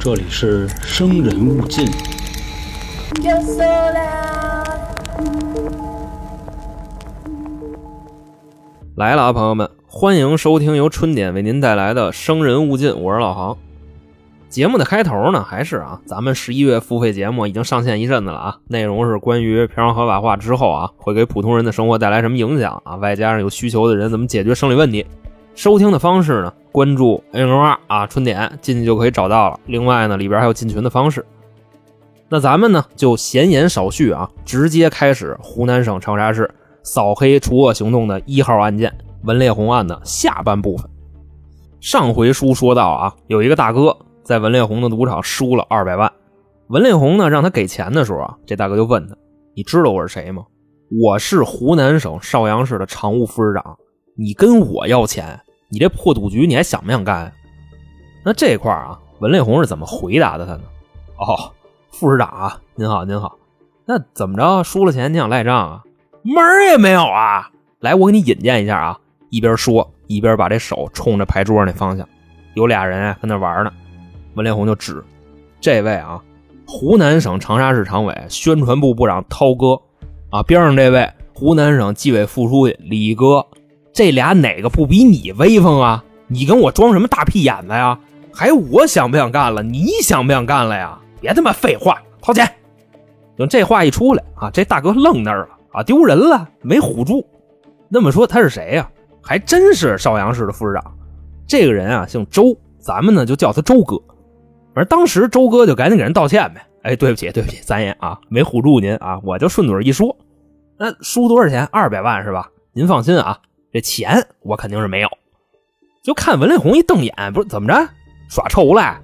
[0.00, 1.86] 这里是生人勿近。
[8.96, 13.56] 来了啊，朋友们，欢迎收听由春点为您带来的《生人勿近》，我是老航。
[14.48, 25.06] 节目的开头呢，还是啊，咱们十一月付费节目已经上线一阵子了啊，内容是关于嫖娼合法化之后啊，会给普通人的生活带来什么影响啊，外加上有需求的人怎么解决生理问题。
[25.56, 29.58] 收听的方式呢，关注 N O R 啊，春点进去就可以找到了。
[29.64, 31.24] 另外呢，里边还有进群的方式。
[32.28, 40.90] 那咱们呢，就闲言少叙啊，直接开始湖南省长沙市扫黑除恶行动的一号案件文烈红案的下半部分。
[41.80, 46.12] 上回书说到啊，有一个大哥在文烈红的赌场输了二百万，
[46.68, 49.16] 文烈红呢让他给钱的时候啊，这大哥就问他
[49.56, 50.44] ：“你知道我是谁吗？
[50.90, 53.78] 我是湖南省邵阳市的常务副市长，
[54.16, 57.32] 你跟我要钱，你这破赌局你还想不想干呀？”
[58.24, 60.62] 那这块啊，文烈红是怎么回答的他呢？
[61.18, 61.52] 哦，
[61.90, 63.38] 副市长啊，您好您好，
[63.84, 65.82] 那怎么着输了钱你想赖账啊？
[66.22, 67.50] 门儿也没有啊！
[67.80, 68.98] 来，我给你引荐一下啊。
[69.30, 72.08] 一边说一边把这手冲着牌桌那方向，
[72.54, 73.72] 有俩人啊跟那玩呢。
[74.34, 75.02] 文烈红就指
[75.60, 76.20] 这位啊，
[76.66, 79.80] 湖南省长沙市常委、宣传部部长涛哥
[80.30, 83.46] 啊，边上这位湖南省纪委副书记李哥，
[83.96, 86.04] 这俩哪个不比你威风啊？
[86.26, 87.98] 你跟我装什么大屁眼子呀？
[88.30, 89.62] 还我想不想干了？
[89.62, 90.98] 你想不想干了呀？
[91.18, 92.46] 别他妈废话，掏钱！
[93.38, 97.26] 等这话一出来啊，这大哥愣那儿了啊，丢人了，没唬住。
[97.88, 98.86] 那么说他是谁呀、
[99.22, 100.94] 还真是邵阳市的副市长。
[101.46, 103.96] 这个人啊姓周，咱们呢就叫他周哥。
[104.74, 106.60] 反正当时周哥就赶紧给人道歉呗。
[106.82, 110.14] 哎，对不起，对不起，咱也啊没唬住您啊，我就顺嘴一说。
[110.78, 111.66] 那输多少钱？
[111.72, 112.50] 二百万是吧？
[112.74, 113.38] 您放心啊，
[113.76, 115.08] 这钱我肯定是没有。
[116.02, 117.88] 就看文丽红一瞪眼，不是怎么着
[118.26, 118.98] 耍臭无赖？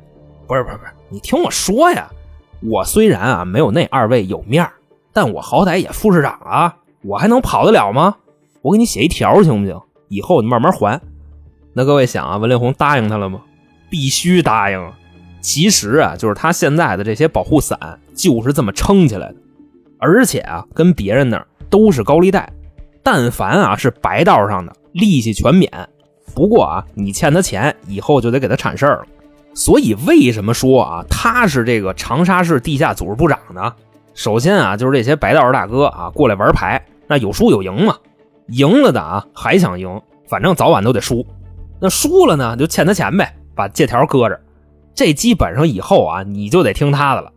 [0.47, 2.11] 不是不是不是，你听我说呀，
[2.63, 4.67] 我虽然啊没有那二位有面
[5.13, 8.17] 但我好歹也副市长啊，我还能跑得了吗？
[8.63, 9.79] 我给你写一条行不行？
[10.09, 10.99] 以后你慢慢还。
[11.75, 13.43] 那各位想啊，文丽红答应他了吗？
[13.91, 14.99] 必须答应啊！
[15.43, 19.35] 其实啊，就是他现在的这些保护伞就是这么撑起来的，
[19.99, 22.51] 而且啊，跟别人那都是高利贷，
[23.03, 25.71] 但凡啊是白道上的，利息全免。
[26.35, 29.05] 不过啊，你欠他钱，以后就得给他铲事儿了。
[29.55, 33.73] 所以为什么说啊，他是这个长沙市地下组织部长呢？
[34.15, 37.97] 首先啊，就是这些白道大哥啊过来玩牌，那有输有赢嘛。
[38.49, 41.27] 赢了的啊还想赢，反正早晚都得输。
[41.81, 44.41] 那输了呢，就欠他钱呗，把借条搁着。
[44.95, 47.33] 这基本上以后啊，你就得听他的了。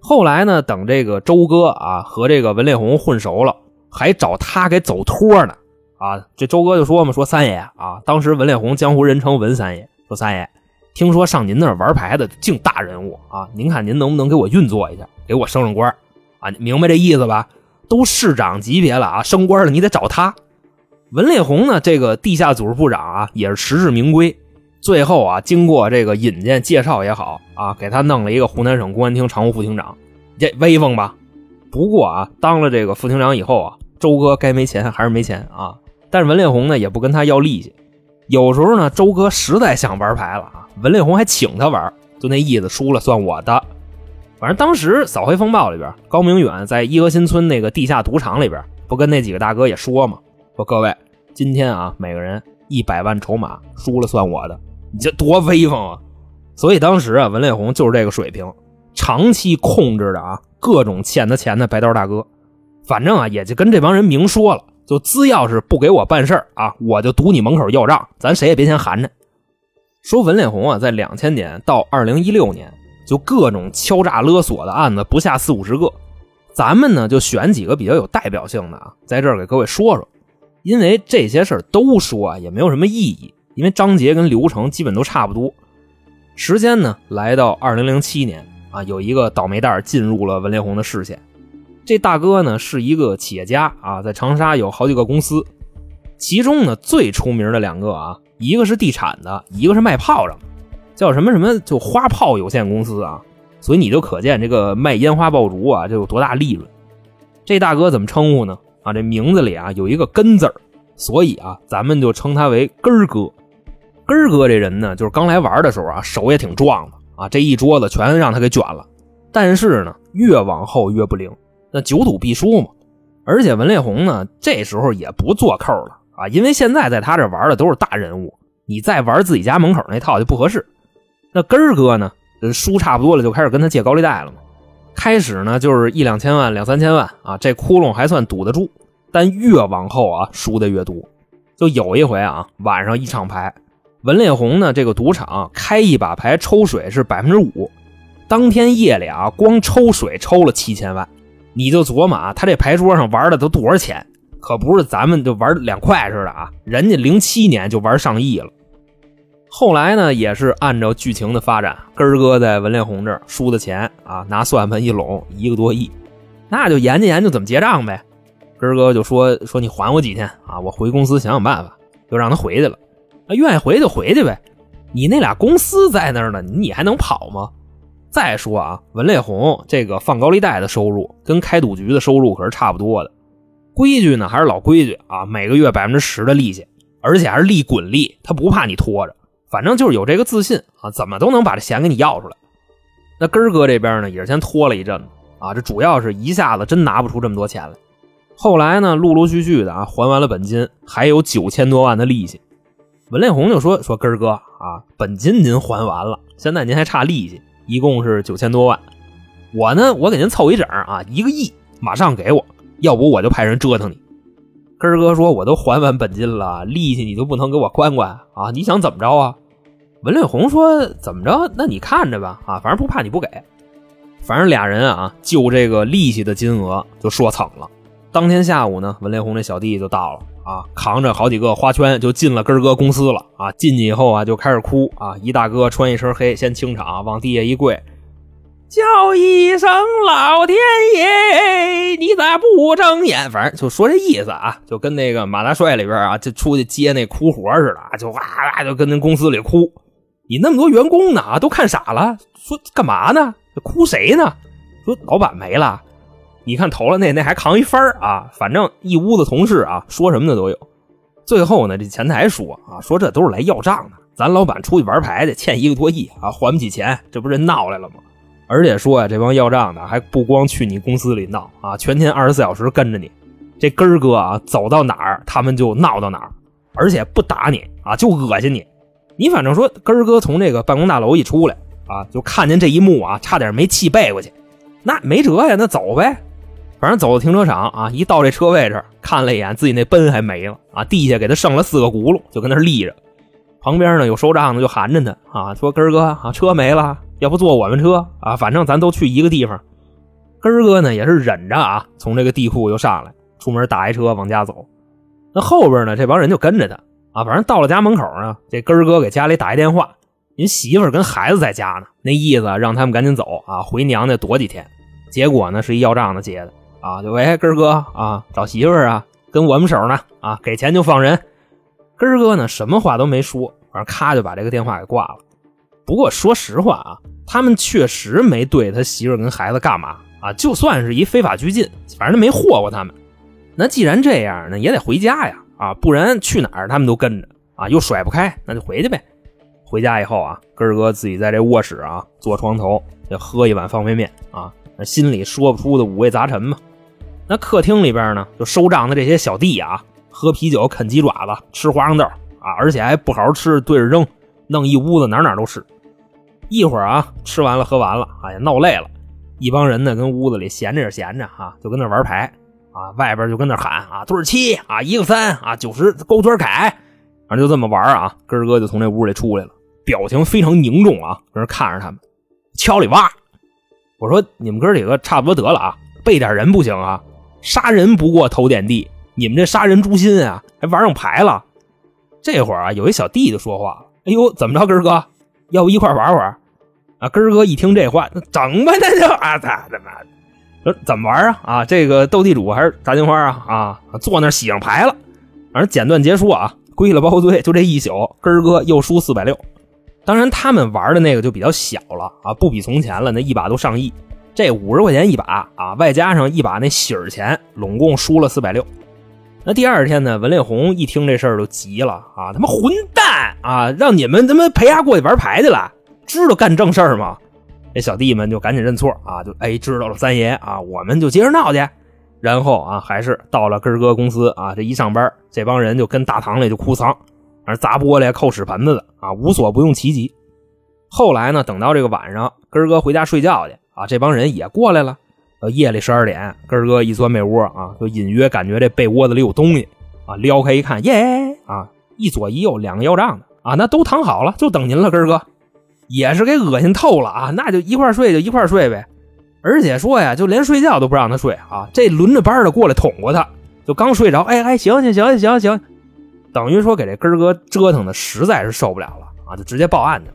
[0.00, 3.56] 后来呢，等这个周哥啊和这个文烈红混熟了，
[3.94, 5.54] 还找他给走托呢。
[5.98, 10.46] 啊，这周哥就说嘛，说三爷啊，当时文烈红江湖人称文三爷，说三爷，
[10.92, 15.88] 听说上您那儿玩牌的净大人物啊，您看您能不能给我运作一下，给我升升官
[16.40, 16.50] 啊？
[16.58, 17.48] 明白这意思吧？
[17.88, 20.34] 都市长级别了啊，升官了你得找他。
[21.12, 24.36] 文烈红呢，这个地下组织部长啊，也是实至名归。
[24.80, 29.96] 最后啊，经过这个引荐介绍也好啊，给他弄了一个湖南省公安厅常务副厅长，
[30.38, 31.14] 这威风吧？
[31.70, 35.74] 不过啊，当了这个副厅长以后啊，周哥该没钱还是没钱啊。
[36.10, 37.74] 但是文烈红呢，也不跟他要利息。
[38.26, 43.64] 有时候呢，周哥实在想玩牌了啊，文烈红还请他玩，就那意思，输了算我的。
[44.38, 50.18] 反正当时扫黑风暴里边，高明远在伊河新村那个地下赌场里边，不跟那几个大哥也说吗？
[50.54, 50.94] 说各位，
[51.32, 54.60] 今天啊，每个人一百万筹码，输了算我的。
[54.92, 55.98] 你这多威风啊！
[56.56, 58.52] 所以当时啊，文烈红就是这个水平，
[58.92, 62.26] 长期控制着啊各种欠他钱的白道大哥。
[62.86, 69.08] 反正啊，也就跟这帮人明说了，就只要是不给我办事儿啊，我就堵你门口要账，咱谁也别嫌寒碜。
[70.02, 72.72] 说文脸红啊，在两千年到二零一六年，
[73.06, 75.90] 就各种敲诈勒索的案子不下四五十个。
[76.52, 80.06] 咱们呢就选几个比较有代表性的啊，在这儿给各位说说，
[80.62, 83.32] 因为这些事儿都说啊也没有什么意义。
[83.54, 85.54] 因为章节跟流程基本都差不多，
[86.34, 91.18] 时间呢来到二零零七年啊，有一个倒霉蛋进入了文烈红的视线。
[91.86, 95.44] 这大哥呢是一个企业家啊，在长沙有好几个公司，
[96.16, 100.44] 其中呢最出名的两个啊，一个是地产的，一个是卖炮仗的，
[100.94, 103.20] 叫什么什么就花炮有限公司啊。
[103.60, 106.68] 所以你就可见这个卖烟花爆竹啊，这有多大利润。
[107.44, 108.58] 这大哥怎么称呼呢？
[108.82, 110.54] 啊，这名字里啊有一个根字儿，
[110.96, 113.30] 所以啊咱们就称他为根儿哥。
[114.06, 118.86] 根儿哥这人呢，就是刚来玩的时候啊，手也挺壮的啊，这一桌子全让他给卷了。
[119.32, 121.30] 但是呢，越往后越不灵，
[121.74, 122.68] 那久赌必输嘛。
[123.24, 128.32] 而且文烈红呢，这时候也不做扣了啊，因为现在在他这玩的都是大人物，
[128.66, 130.64] 你再玩自己家门口那套就不合适。
[131.32, 132.12] 那根儿哥呢，
[132.52, 134.38] 输差不多了，就开始跟他借高利贷了嘛。
[134.94, 138.70] 开始呢就是一两千万、两三千万啊，这窟窿还算堵得住。
[139.10, 140.96] 但越往后啊，输的越多。
[141.56, 143.54] 就有一回啊，晚上一场牌，
[144.02, 147.70] 文烈红呢这个赌场开一把牌抽水是百分之五，
[148.28, 151.08] 当天夜里啊，光抽水抽了七千万。
[151.54, 154.06] 你就琢磨啊，他这牌桌上玩的都多少钱？
[154.40, 158.50] 可不是咱们就玩两块似的啊，人家零七年就玩上亿了。
[159.48, 165.90] 后来呢，也是按照剧情的发展，根哥在文烈红这输的钱啊，拿算盘一拢一个多亿，
[166.48, 168.02] 那就研究研究怎么结账呗。
[168.58, 171.76] 根哥就说说你还我几天啊，我回公司想想办法，
[172.10, 172.76] 就让他回去了。
[173.26, 174.38] 那愿意回就回去呗，
[174.92, 177.48] 你那俩公司在那儿呢，你还能跑吗？
[178.14, 183.10] 再说啊，文烈红这个放高利贷的收入跟开赌局的收入可是差不多的，
[183.74, 186.64] 规矩呢还是老规矩啊，每个月百分之十的利息，
[187.00, 189.16] 而且还是利滚利，他不怕你拖着。
[189.50, 192.36] 反正就是有这个自信啊，怎么都能把这钱给你要出来。
[193.18, 195.06] 那根儿哥这边呢，也是先拖了一阵子
[195.40, 197.74] 啊，这主要是一下子真拿不出这么多钱来。
[198.36, 202.40] 后来呢，陆陆续续的啊，还完了本金，还有九千多万的利息。
[203.10, 208.78] 文烈红就说：“说根儿哥啊，本金您还完了，现在您还差利息， 一共是九千多万。
[209.54, 212.44] 我呢，我给您凑一整啊，一个亿，马上给我，
[212.80, 213.98] 要不我就派人折腾你。”
[214.78, 218.50] 根儿哥说：“我都还完本金了，利息你就不能给我关关啊？
[218.52, 219.34] 你想怎么着啊？”
[220.02, 221.50] 文烈红说：“怎么着？
[221.56, 223.28] 那你看着吧，啊，反正不怕你不给。
[224.20, 227.70] 反正俩人啊，就这个利息的金额就说蹭了。
[228.10, 233.50] 当天下午呢，文烈红这小弟就到了啊，扛着好几个花圈就进了根哥公司了啊。
[233.52, 235.16] 进去以后啊，就开始哭啊。
[235.22, 237.82] 一大哥穿一身黑，先清场，往地下一跪，
[238.68, 239.68] 叫一声
[240.06, 240.56] 老天
[240.94, 243.30] 爷，你咋不睁眼？
[243.30, 248.20] 反正就说这意思啊，就跟那个马大帅里边啊，就出去接那哭活似的，就哇
[248.56, 249.72] 哇就跟那公司里哭。”
[250.26, 253.34] 你那么多员工呢，都看傻了，说干嘛呢？
[253.62, 254.32] 哭谁呢？
[254.84, 255.82] 说老板没了。
[256.44, 260.58] 你看投了那那还扛一番啊，反正一屋子同事啊，说什么的都有。
[261.24, 263.96] 最后呢，这前台说啊，说这都是来要账的。
[264.14, 267.96] 咱老板出去玩牌去，欠一个多亿啊，还不起钱，这不是闹来了吗？
[268.46, 273.10] 而且说呀，这帮要账的还不光去你公司里闹啊，全天二十四小时跟着你。
[273.58, 276.30] 这根儿哥啊，走到哪儿他们就闹到哪儿，
[276.74, 278.64] 而且不打你啊，就恶心你。
[279.16, 281.56] 你反正说根儿哥从这个办公大楼一出来
[281.88, 284.30] 啊，就看见这一幕啊，差点没气背过去。
[284.82, 286.22] 那没辙呀，那走呗。
[286.84, 292.94] 反正走到停车场啊，一到这车位这儿，看了一眼自己那奔还没了啊，地下给他剩了四个轱辘，就跟那立着。
[293.62, 298.36] 旁边呢有收账的就喊着他啊，说根儿哥啊，车没了，要不坐我们车啊？
[298.36, 299.58] 反正咱都去一个地方。
[300.42, 304.66] 根儿哥呢也是忍着啊，从这个地库又上来，出门打一车往家走。
[305.34, 306.74] 那后边呢这帮人就跟着他。
[307.12, 309.94] 啊，反正到了家门口呢，这根儿哥给家里打一电话，
[310.36, 314.66] 您媳妇跟孩子在家呢，那意思让他们赶紧走啊，回娘家躲几天。
[315.10, 316.52] 结果呢是一要账的接的
[316.84, 321.18] 啊，就喂根哥啊，找媳妇儿啊，跟我们手呢啊，给钱就放人。
[321.96, 325.16] 根哥呢什么话都没说，反正咔就把这个电话给挂了。
[325.86, 331.66] 不过说实话啊，他们确实没对他媳妇跟孩子干嘛啊，就算是一非法拘禁，
[331.98, 332.94] 反正没霍过他们。
[333.54, 335.38] 那既然这样，那也得回家呀。
[335.56, 339.02] 啊，不然去哪儿他们都跟着啊，又甩不开，那就回去呗。
[339.64, 344.52] 回家以后啊，根哥自己在这卧室啊，坐床头就喝一碗方便面啊，
[344.84, 346.58] 心里说不出的五味杂陈嘛。
[347.26, 354.06] 那客厅里边呢，就收账的这些小弟啊，喝啤酒、啃鸡爪子、吃花生豆啊，而且还不好好吃，对着扔，
[354.46, 355.64] 弄一屋子哪哪都是。
[356.48, 358.86] 一会儿啊，吃完了喝完了，哎呀，闹累了，
[359.38, 362.32] 一帮人呢跟屋子里闲着闲着哈，就跟那玩牌。
[362.72, 366.68] 啊，外边就跟那喊啊，对七啊，一个三啊，九十勾圈凯，
[367.28, 368.12] 反正就这么玩啊。
[368.26, 369.50] 根哥就从这屋里出来了，
[369.84, 372.00] 表情非常凝重啊，搁那看着他们，
[372.54, 373.08] 敲里挖。
[374.00, 377.00] 我说你们哥几个差不多得了啊，备点人不行啊？
[377.44, 381.44] 杀人不过头点地，你们这杀人诛心啊，还玩上牌了。
[382.22, 385.04] 这会儿啊，有一小弟就说话了，哎呦，怎么着，根儿哥，
[385.50, 386.34] 要不一块玩玩？
[386.98, 390.06] 啊，根儿哥一听这话，那整吧，那就啊，他他妈的。
[390.64, 391.40] 说怎么玩啊？
[391.44, 393.44] 啊，这个斗地主还是炸金花啊？
[393.46, 394.96] 啊，坐那洗上牌了。
[395.52, 399.38] 反正简短结束啊，归了包堆，就这一宿，根儿哥又输四百六。
[400.06, 403.12] 当然，他们玩的那个就比较小了啊，不比从前了。
[403.12, 403.92] 那一把都上亿，
[404.34, 408.66] 这五十块钱一把啊，外加上一把那喜儿钱，拢共输了四百六。
[409.44, 415.70] 那第二天呢，文烈红一听这事儿就急了啊，他妈混蛋啊，让你们他妈陪他过去玩牌去了，
[416.06, 417.16] 知道干正事儿吗？
[417.74, 421.64] 这小弟们就赶紧认错啊，就哎知道了三爷啊，我们就接着闹去。
[422.20, 426.88] 然后啊，还是到了根哥公司啊，这一上班，这帮人就跟大堂里就哭丧，
[427.44, 430.12] 反正砸玻璃、扣屎盆子的啊，无所不用其极。
[430.88, 434.98] 后来呢，等到这个晚上，根儿哥回家睡觉去啊，这帮人也过来了。
[435.40, 439.68] 到夜里十二点，根哥一钻被窝啊，就隐约感觉这被窝子里有东西
[440.06, 445.20] 啊，撩开一看，耶啊，一左一右两个腰杖的啊，那都躺好了，就等您了，根哥。
[445.86, 447.30] 也是给恶心透了啊！
[447.36, 448.86] 那就一块睡就一块睡呗，
[449.42, 451.68] 而且说呀，就连睡觉都不让他睡啊！
[451.74, 453.28] 这轮着班的过来捅过他，
[453.66, 455.60] 就刚睡着，哎哎，行行行行行，
[456.32, 460.14] 等于说给这根哥折腾的实在是受不了了啊，就直接报案去了。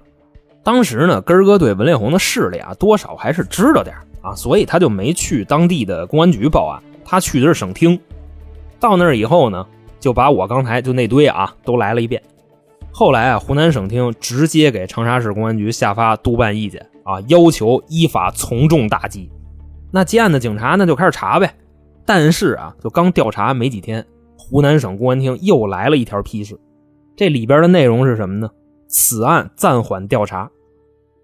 [0.63, 7.99] 当时呢，根儿哥对文烈红的势力啊，多少还是知道点啊，所以他就没去当地的公安局报案，他去的是省厅。
[8.79, 9.65] 到那儿以后呢，
[9.99, 12.21] 就把我刚才就那堆啊都来了一遍。
[12.91, 19.29] 后来啊，湖南省厅直接给长沙市公安局下发督办意见啊，要求依法从重打击。
[19.91, 21.53] 那接案的警察呢就开始查呗。
[22.05, 24.05] 但是啊，就刚调查没几天，
[24.37, 26.59] 湖南省公安厅又来了一条批示，
[27.15, 28.49] 这里边的内容是什么呢？
[28.89, 30.49] 此案暂缓调查。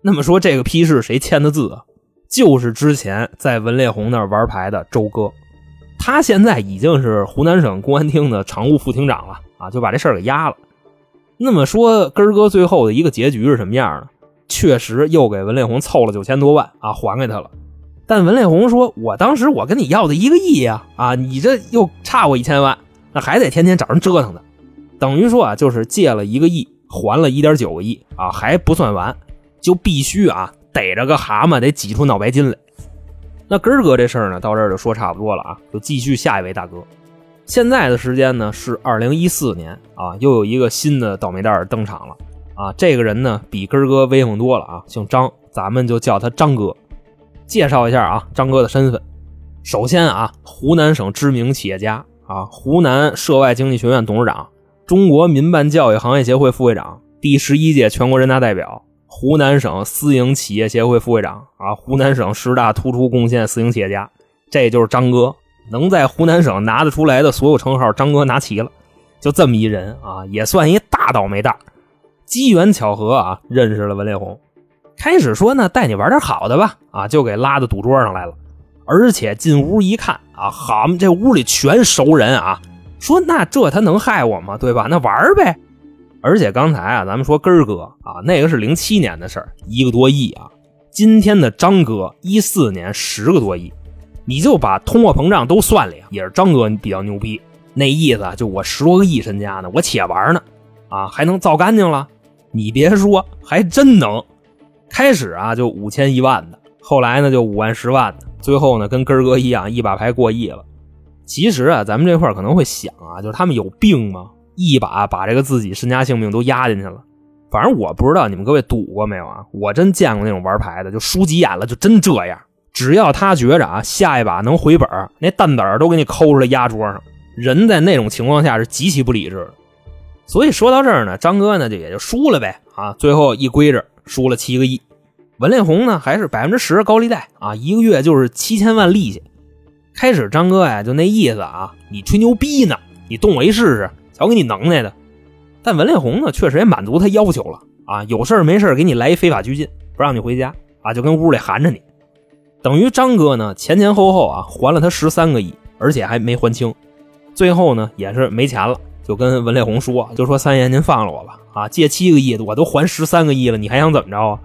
[0.01, 1.81] 那么说这个批示谁签的字啊？
[2.29, 5.31] 就是之前在文烈红那儿玩牌的周哥，
[5.97, 10.55] 他现在已经是湖南省公安厅的常务副厅长了啊，就把这事儿给压了。
[11.37, 14.07] 那么说，根哥最后的一个结局是什么样呢？
[14.47, 17.49] 确实又给文烈红凑了九千多万啊，还给他了。
[18.05, 22.77] 但文烈红说：“我当时我跟你要的一个亿呀，啊，你这又差我一千万，
[23.11, 24.41] 那还得天天找人折腾的。
[24.99, 29.15] 等于说啊，就是借了一个亿，还了一点九个亿啊，还不算完，
[29.61, 32.57] 就必须啊逮着个蛤蟆得挤出脑白金来。
[33.47, 36.77] 那根儿哥这事儿呢，到这儿就说差不多了啊，就继续下一位大哥。”
[37.45, 42.15] 现在的时间呢是二零一四年啊，又有一个新的倒霉蛋登场了
[42.55, 42.73] 啊！
[42.75, 46.75] 这个人呢比根儿哥威风多了啊，姓张，咱们就叫他张哥。
[47.45, 48.99] 介绍一下啊，张哥的身份。
[49.61, 54.47] 首先啊，湖南省知名企业家啊，湖南涉外经济学院董事长，
[54.85, 64.11] 中国民办教育行业协会副会长，第十一届全国人大代表，湖南省私营企业协会副会长啊，湖南省十大突出贡献私营企业家，
[64.51, 65.35] 这就是张哥。
[65.71, 68.69] 能在湖南省拿得出来的所有称号，张哥拿齐了，
[69.19, 71.55] 就这么一人啊，也算一大倒霉蛋。
[72.27, 74.39] 机缘巧合啊，认识了文烈红。
[74.95, 78.33] 开始说呢，带你玩点好的吧，啊，就给拉到赌桌上来了。
[78.85, 82.61] 而且进屋一看啊，好，这屋里全熟人啊。
[82.99, 84.57] 说那这他能害我吗？
[84.57, 84.87] 对吧？
[84.89, 85.57] 那玩呗。
[86.21, 90.49] 而且刚才啊，咱们说根儿哥啊，那个是零七年的事儿，一个多亿啊。
[90.89, 93.71] 今天的张哥一四年十个多亿。
[94.27, 97.39] 你就把通货膨胀都算里，也是张哥比较牛逼。
[97.75, 100.41] 那意思就我十多个亿身家呢，我且玩呢，
[100.89, 102.07] 啊，还能造干净了？
[102.51, 104.23] 你别说，还真能。
[104.89, 110.65] 开始啊就五千一万的，后来呢就五万十万的，最后呢跟根儿哥一样，一把牌过亿了。
[111.25, 114.29] 其实啊，咱们这块可能会想啊，就是他们有病吗？
[114.55, 117.03] 一把把这个自己身家性命都压进去了。
[117.51, 119.43] 反正我不知道你们各位赌过没有啊？
[119.51, 122.39] 我真见过那种玩牌的，就输急眼了，就真这样。
[122.71, 124.87] 只要他觉着啊，下一把能回本
[125.19, 127.01] 那蛋子都给你抠出来压桌上。
[127.35, 129.53] 人在那种情况下是极其不理智的。
[130.25, 134.81] 所以说到这儿呢，张哥呢就也就输了呗啊，最后一归着输了七个亿。
[135.37, 139.21] 文烈红呢还是百分之十高利贷啊，一个月就是七千万利息。
[139.95, 142.75] 开始张哥呀就那意思啊，你吹牛逼呢，
[143.07, 144.91] 你动我一试试，瞧给你能耐的。
[145.63, 151.81] 但文烈红呢确实也满足他要求了啊，有事没事给你来一非法拘禁，不让你回家啊，就跟屋里含着你。
[152.61, 156.73] 等于张哥呢前前后后啊还了他十三个亿，而且还没还清，
[157.33, 164.39] 最后呢也是没钱了，就跟文烈红说，就说三爷您放了我吧，啊借七个亿我都还十三个亿了，你还想怎么着啊？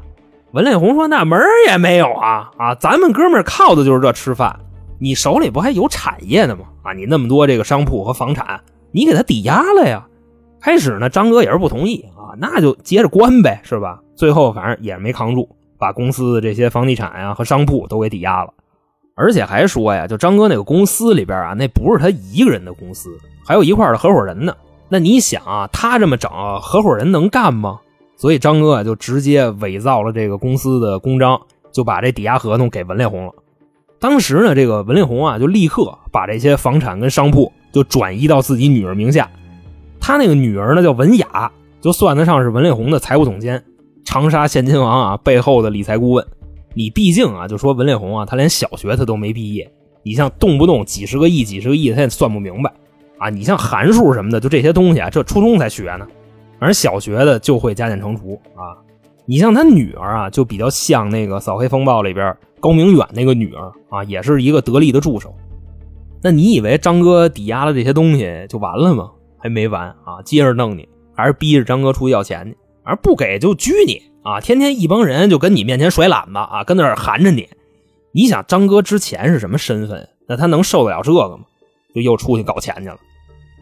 [0.52, 4.58] 文烈红说那门儿也没有啊啊，咱们哥们靠的就是这吃饭，
[5.00, 6.66] 你手里不还有产业呢吗？
[6.82, 8.60] 啊你那么多这个商铺和房产，
[8.92, 10.06] 你给他抵押了呀？
[10.60, 13.98] 开始呢张哥也是不同意啊，那就接着关呗，是吧？
[14.14, 15.48] 最后反正也没扛住。
[15.78, 18.52] 把公司的这些房地产呀和商铺都给抵押了，
[19.14, 23.08] 而且还说呀，就张哥那个公司里边啊，那不是他一个人的公司，
[23.46, 24.54] 还有一块的合伙人呢。
[24.90, 26.30] 那你想啊，他这么整，
[26.60, 27.80] 合伙人能干吗？
[28.18, 31.40] 所以张哥啊就直接伪造了这个公司的公章，
[31.72, 33.32] 就把这抵押合同给文烈红了。
[34.00, 39.30] 当时呢，这个文烈红啊就立刻把这些房产跟商铺就转移到自己女儿名下。
[40.00, 41.52] 他那个女儿呢叫文雅，
[41.82, 43.62] 就算得上是文烈红的财务总监。
[44.02, 46.26] 长沙现金王啊，背后的理财顾问，
[46.72, 49.70] 你毕竟啊，就说文烈红啊，他连小学他都没毕业，
[50.02, 52.72] 你像动不动几十个亿、几十个亿，他也算不明白
[53.18, 53.28] 啊。
[53.28, 56.06] 你像函数什么的，就这些东西啊，这初中才学呢，
[56.58, 58.80] 反正小学的就会加减乘除啊。
[59.30, 65.32] 你像他女儿啊，就比较像那个《扫黑风暴》里边高明远那个女儿啊，也是一个得力的助手。
[66.20, 69.08] 那你以为张哥抵押了这些东西就完了吗？
[69.38, 72.56] 还没完啊，接着弄你，还是逼着张哥出去要钱去。
[72.82, 74.40] 而不给就拘你啊！
[74.40, 77.48] 天天一帮人就跟你面前甩懒子啊，跟那儿含着你。
[78.10, 80.08] 你想张哥之前是什么身份？
[80.26, 81.44] 那他能受得了这个吗？
[81.94, 82.96] 就又出去搞钱去了。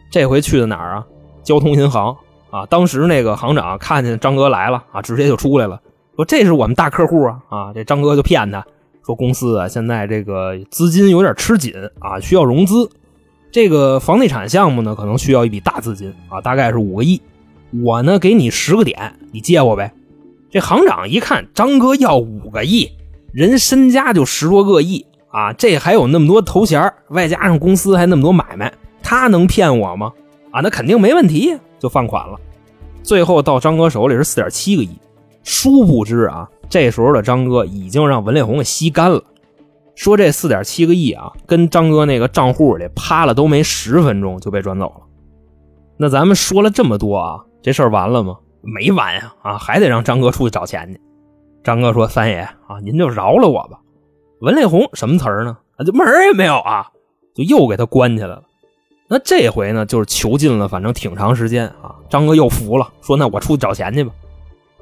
[0.09, 1.05] 这回去的哪儿啊？
[1.43, 2.17] 交通银行
[2.51, 2.65] 啊！
[2.65, 5.81] 当时那个行长看见张哥来了啊，直接就出来了，
[6.15, 7.39] 说这是我们大客户啊！
[7.49, 8.65] 啊，这张哥就骗他
[9.05, 12.89] 说公司啊现在这个资金有点吃紧啊，需要融资。
[13.51, 17.19] 这个房地产项目呢，可能需要一笔大资金啊，大概是五个亿。
[17.83, 19.91] 我呢，给你十个点，你借我呗。
[20.51, 22.91] 这行长一看张哥要五个亿，
[23.31, 30.11] 人身家就十多个亿啊，这还有那么多头衔，外加上公司还那么多买卖，他能骗我吗？
[30.51, 32.37] 啊，那肯定没问题，就放款了。
[33.01, 34.89] 最后到张哥手里是四点七个亿，
[35.43, 39.23] 殊不知啊，这时候的张哥已经让文烈红给吸干了。
[39.95, 45.01] 说这四点七个亿啊，跟张哥那个账户里趴了都没十分钟就被转走了。
[45.97, 48.37] 那咱们说了这么多啊，这事儿完了吗？
[48.61, 49.33] 没完呀！
[49.41, 50.99] 啊，还得让张哥出去找钱去。
[51.63, 53.79] 张哥说：“三爷啊，您就饶了我吧。”
[54.41, 55.57] 文烈红什么词儿呢？
[55.77, 56.87] 啊，就门儿也没有啊，
[57.33, 58.43] 就又给他关起来了。
[59.11, 61.95] 那这回呢，就是囚禁了，反正挺长时间啊。
[62.09, 64.11] 张哥又服了，说：“那我出去找钱去吧。”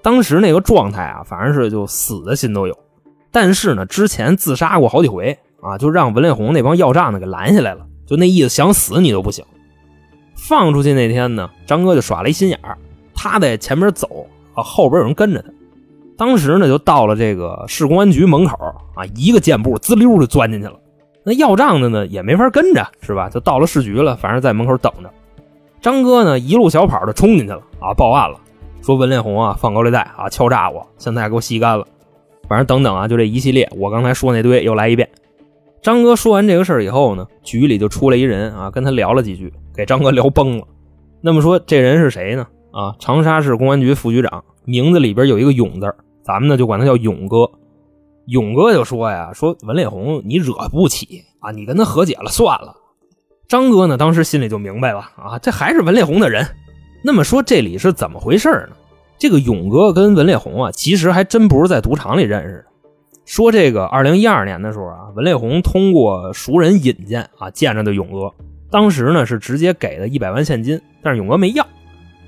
[0.04, 2.78] 当时那个状态啊，反正是就死的心都有。
[3.32, 7.86] 但是呢，之前自杀过好几回啊，就让文烈红那帮要账的给拦下来了。
[8.06, 9.46] 就那意思，想死你都不行。
[10.36, 12.78] 放出去那天呢，张哥就耍了一心眼儿，
[13.16, 15.50] 他在前面走啊，后边有人跟着他。
[16.18, 18.58] 当时呢，就到了这个市公安局门口
[18.94, 20.78] 啊，一个箭步滋溜就钻进去了。
[21.28, 23.30] 那要账的呢，也没法跟着，是吧？
[23.30, 25.12] 就到了市局了，反正在门口等着。
[25.82, 28.40] 张哥呢，一路小跑的冲进去了啊，报案了，
[28.82, 31.86] 说文烈红啊放高利贷啊，敲诈我，现在给我吸干了。
[32.48, 35.10] 反正等等啊，就这一系列，我刚才说那堆又来一遍。
[35.82, 40.64] 张哥说完这个事儿以后呢，局里就出来一人啊，跟他聊了几句，给张哥聊崩了。
[41.20, 42.48] 那么说这人是谁呢？
[42.72, 45.94] 啊，长沙市公安局副局长，名字里边有一个勇字，
[46.24, 47.52] 咱们呢就管他叫勇哥。
[48.28, 52.76] 勇哥就说呀，说文烈红你惹不起啊，你跟他和解了算了。
[53.48, 56.46] 张哥呢当时心里就明白了啊，这还是文烈红的人。
[57.04, 58.76] 那么说这里是怎么回事呢？
[59.18, 62.66] 这个勇哥跟文烈红啊，其实还真不是在赌场里认识的。
[63.24, 68.34] 说这个二零一二年的时候啊，文烈红通过熟人引荐啊，见着的勇哥。
[68.70, 71.66] 当时呢是直接给了一百万现金，但是勇哥没要。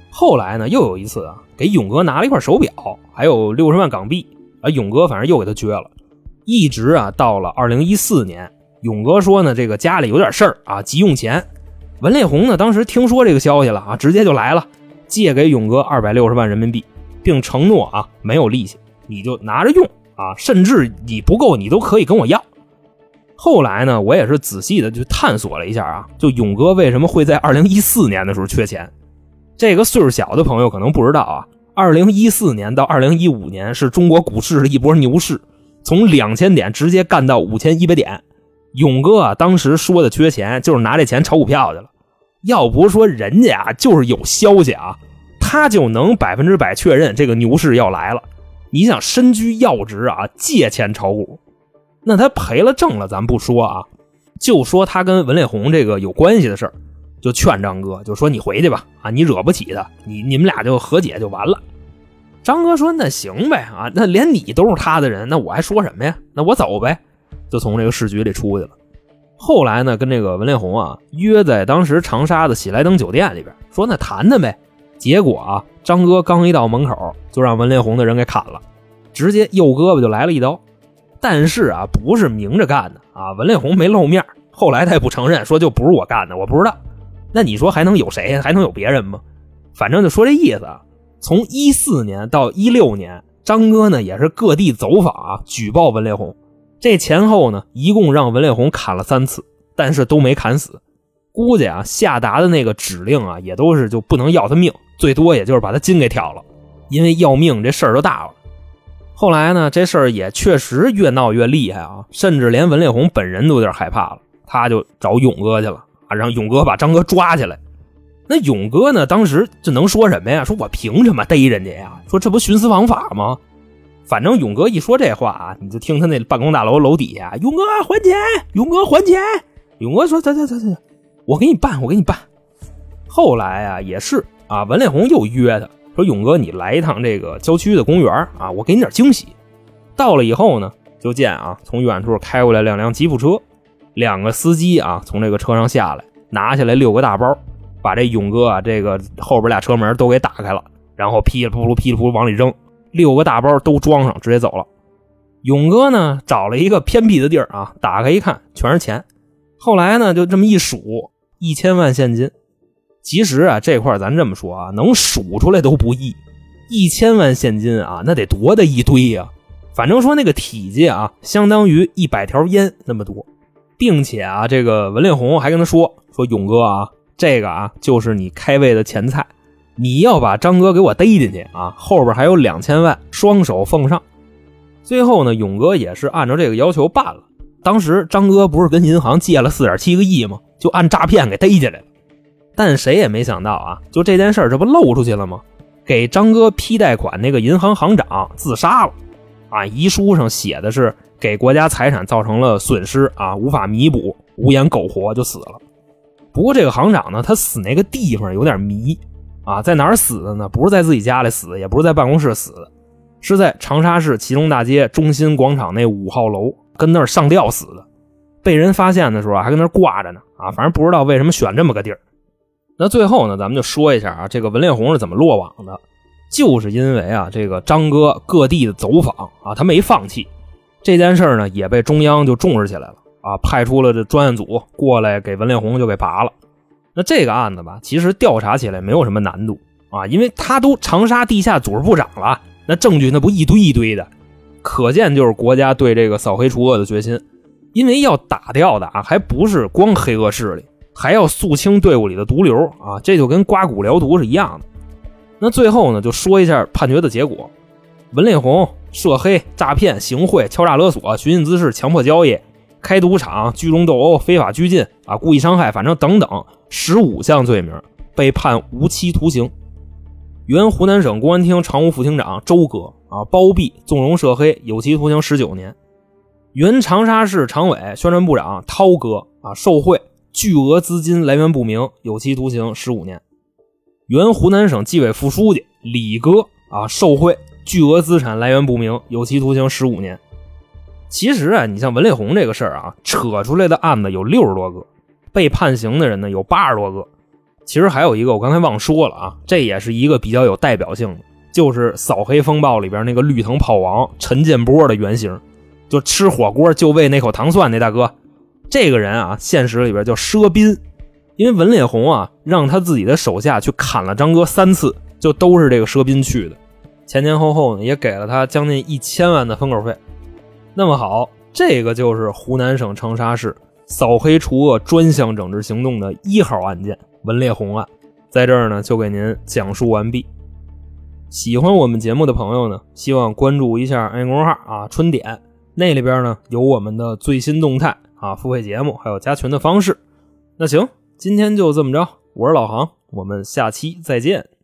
[0.09, 2.71] 后来呢又有一次啊，给勇哥拿了一块手表，
[3.13, 4.25] 还有六十万港币，
[4.61, 5.89] 啊，勇哥反正又给他撅了。
[6.45, 11.45] 一直啊到了二零一四年，勇哥说呢这个家里有点事儿啊，急用钱。
[12.01, 14.65] 文烈红呢当时听说这个消息了啊，直接就来了。
[15.07, 16.85] 借给勇哥二百六十万人民币，
[17.23, 19.83] 并承诺啊没有利息，你就拿着用
[20.15, 22.43] 啊，甚至你不够你都可以跟我要。
[23.35, 28.91] 后来呢，我也是仔细的去探索了一下啊，就勇哥为什么会在二零一四年的时候缺钱？
[29.57, 31.47] 这个岁数小的朋友可能不知道啊，
[31.79, 35.39] 二零一四年到二零一五年是中国股市的一波牛市，
[35.81, 38.21] 从两千点直接干到五千一百点。
[38.73, 41.85] 勇哥啊，当时说的缺钱就是拿这钱炒股票去了。
[42.43, 44.97] 要不说人家啊，就是有消息啊，
[45.39, 48.21] 他就能百分之百确认这个牛市要来了。
[48.71, 51.39] 你想身居要职啊，借钱炒股，
[52.03, 53.83] 那他赔了挣了，咱不说啊，
[54.37, 56.73] 就说他跟文烈红这个有关系的事儿，
[57.21, 61.59] 就劝张哥，就说你回去吧，啊，你惹不起他，你你们俩就和解就完了。
[62.41, 66.17] 张哥说那行呗，啊，那连你都是他的人，那我还说什么呀？
[66.33, 66.97] 那我走呗，
[67.49, 68.71] 就从这个市局里出去了。
[69.35, 74.57] 后来呢，跟这个文烈红啊约在当时长沙的喜来登酒店里边，说那谈谈呗。
[74.97, 78.59] 结果啊，张哥刚一到门口，就让文烈红的人给砍了，
[79.13, 80.59] 直接右胳膊就来了一刀。
[81.21, 84.25] 但是啊，不是明着干的啊，文烈红没露面。
[84.51, 86.75] 后来他也不承认，说就不是我干的，我不知道。
[87.31, 88.39] 那你说还能有谁？
[88.39, 89.19] 还能有别人吗？
[89.73, 90.65] 反正就说这意思。
[90.65, 90.81] 啊。
[91.21, 96.35] 从一四年到一六年，张哥呢也是各地走访啊，举报文烈红。
[96.79, 99.43] 这前后呢，一共让文烈红砍了三次，
[99.75, 100.81] 但是都没砍死。
[101.31, 106.41] 估计啊，下达的那个指令啊，也都是就不能要他命，最多也就是把他筋给挑了。
[106.89, 108.31] 因为要命这事儿都大了。
[109.13, 114.19] 后来呢，这事儿也确实越闹越厉害啊，甚至连文烈红本人都有点害怕了。
[114.47, 115.83] 他就找勇哥去了，
[116.15, 117.57] 让勇哥把张哥抓起来。
[118.27, 120.43] 那勇哥呢，当时就能说什么呀？
[120.43, 121.99] 说我凭什么逮人家呀？
[122.07, 123.37] 说这不徇私枉法吗？
[124.05, 128.15] 反正勇哥一说这话啊，你就听他那办公大楼楼底下，勇哥还钱，
[128.53, 129.19] 勇哥还钱。
[129.79, 130.75] 勇哥说：“走走走走，
[131.25, 132.17] 我给你办，我给你办。”
[133.07, 139.29] 后来啊，也是啊，文烈红又约他说：“勇哥，你来一趟这个郊区的公园啊，我给你点惊喜。”
[139.95, 143.39] 到了以后呢，就见啊，从远处开过来两辆吉普车，
[143.93, 147.37] 两个司机啊，从这个车上下来，拿下来六个大包，
[147.81, 150.63] 把这勇哥啊这个后边俩车门都给打开了，
[150.95, 152.53] 然后噼里扑噜噼里扑噜往里扔，
[152.91, 154.65] 六个大包都装上，直接走了。
[155.43, 159.05] 勇哥呢，找了一个偏僻的地儿啊，打开一看，全是钱。
[159.57, 162.29] 后来呢，就这么一数，一千万现金。
[163.01, 166.13] 其实啊，这块咱这么说啊，能数出来都不易。
[166.69, 169.29] 一千万现金啊，那得多大一堆呀！
[169.73, 173.25] 反正说那个体积啊，相当于一百条烟那么多，
[173.79, 179.25] 并且啊，这个文烈红还跟他说说勇哥啊，这个啊就是你开胃的前菜，
[179.75, 184.01] 你要把张哥给我逮进去啊，后边还有两千万，双手奉上。
[184.83, 187.23] 最后呢，勇哥也是按照这个要求办了。
[187.63, 190.39] 当时张哥不是跟银行借了四点七个亿吗？
[190.59, 191.85] 就按诈骗给逮起来了。
[192.55, 195.39] 但谁也没想到啊，就这件事这不漏出去了吗？
[195.85, 198.93] 给张哥批贷款那个银行行长自杀了。
[199.49, 205.59] 啊，遗书上写的是给国家财产造成了损失啊，无法弥补，无颜苟活就死了。
[206.31, 208.97] 不过这个行长呢，他死那个地方有点迷
[209.43, 210.47] 啊，在哪儿死的呢？
[210.47, 212.71] 不是在自己家里死的，也不是在办公室死的。
[213.21, 217.85] 是在长沙市祁隆大街中心广场那五号楼，跟那儿上吊死的。
[218.41, 220.21] 被人发现的时候还跟那儿挂着呢。
[220.37, 221.99] 啊，反正不知道为什么选这么个地儿。
[222.77, 225.77] 那最后呢，咱们就说一下啊，这个文烈红是怎么落网的？
[226.31, 230.25] 就是因为啊，这个张哥各地的走访啊，他没放弃
[230.81, 236.31] 这件事呢，也被中央就重视起来了啊，派出了这专案组过来给文烈红就给拔了。
[236.93, 242.41] 那这个案子吧，其实调查起来没有什么难度啊，因为他都长沙地下组织部长了。
[242.65, 244.07] 那证据那不一堆一堆的，
[244.61, 247.19] 可见就是国家对这个扫黑除恶的决心。
[247.73, 250.65] 因为要打掉的啊，还不是光黑恶势力，
[250.95, 254.65] 还要肃清队伍里的毒瘤啊，这就跟刮骨疗毒是一样的。
[255.37, 257.49] 那最后呢，就说一下判决的结果：
[258.13, 262.37] 文烈红涉黑、诈骗、行贿、敲诈勒索、寻衅滋事、强迫交易、
[262.81, 267.73] 开赌场、聚众斗殴、非法拘禁啊、故意伤害，反正等等十五项罪名，
[268.15, 269.49] 被判无期徒刑。
[270.45, 275.73] 原湖南省公安厅常务副厅长周哥啊，包庇纵容涉黑，有期徒刑十九年；
[276.53, 280.01] 原长沙市常委宣传部长涛哥啊，受贿
[280.33, 283.19] 巨额资金来源不明，有期徒刑十五年；
[284.07, 287.37] 原湖南省纪委副书记李哥啊，受贿
[287.69, 290.17] 巨额资产来源不明，有期徒刑十五年。
[291.07, 294.83] 其实啊，你像文烈红这个事儿啊，扯出来的案子有六十多个，
[295.31, 297.07] 被判刑的人呢有八十多个。
[297.65, 301.19] 其实还有一个，我刚才忘说了啊，这也是一个比较有代表性的，
[301.53, 305.39] 就是《扫黑风暴》里边那个绿藤炮王陈建波的原型，
[305.87, 308.15] 就吃火锅就为那口糖蒜那大哥。
[308.67, 310.75] 这个人啊，现实里边叫佘斌，
[311.35, 316.55] 因为文烈红啊让他自己的手下去砍了张哥三次，就都是这个佘斌去的，
[317.09, 319.97] 前前后后呢也给了他将近一千万的封口费。
[320.75, 326.95] 那么好，这个就是湖南省长沙市扫黑除恶专项整治行动的一号案件。
[327.23, 327.83] 文烈红案，
[328.29, 330.23] 在这儿呢就给您讲述完毕。
[331.31, 335.41] 喜欢我们节目的朋友呢，希望关注一下微公号啊，春点
[335.73, 339.97] 那里边呢有我们的最新动态啊，付费节目还有加群的方式。
[340.57, 344.58] 那行，今天就这么着，我是老航，我们下期再见。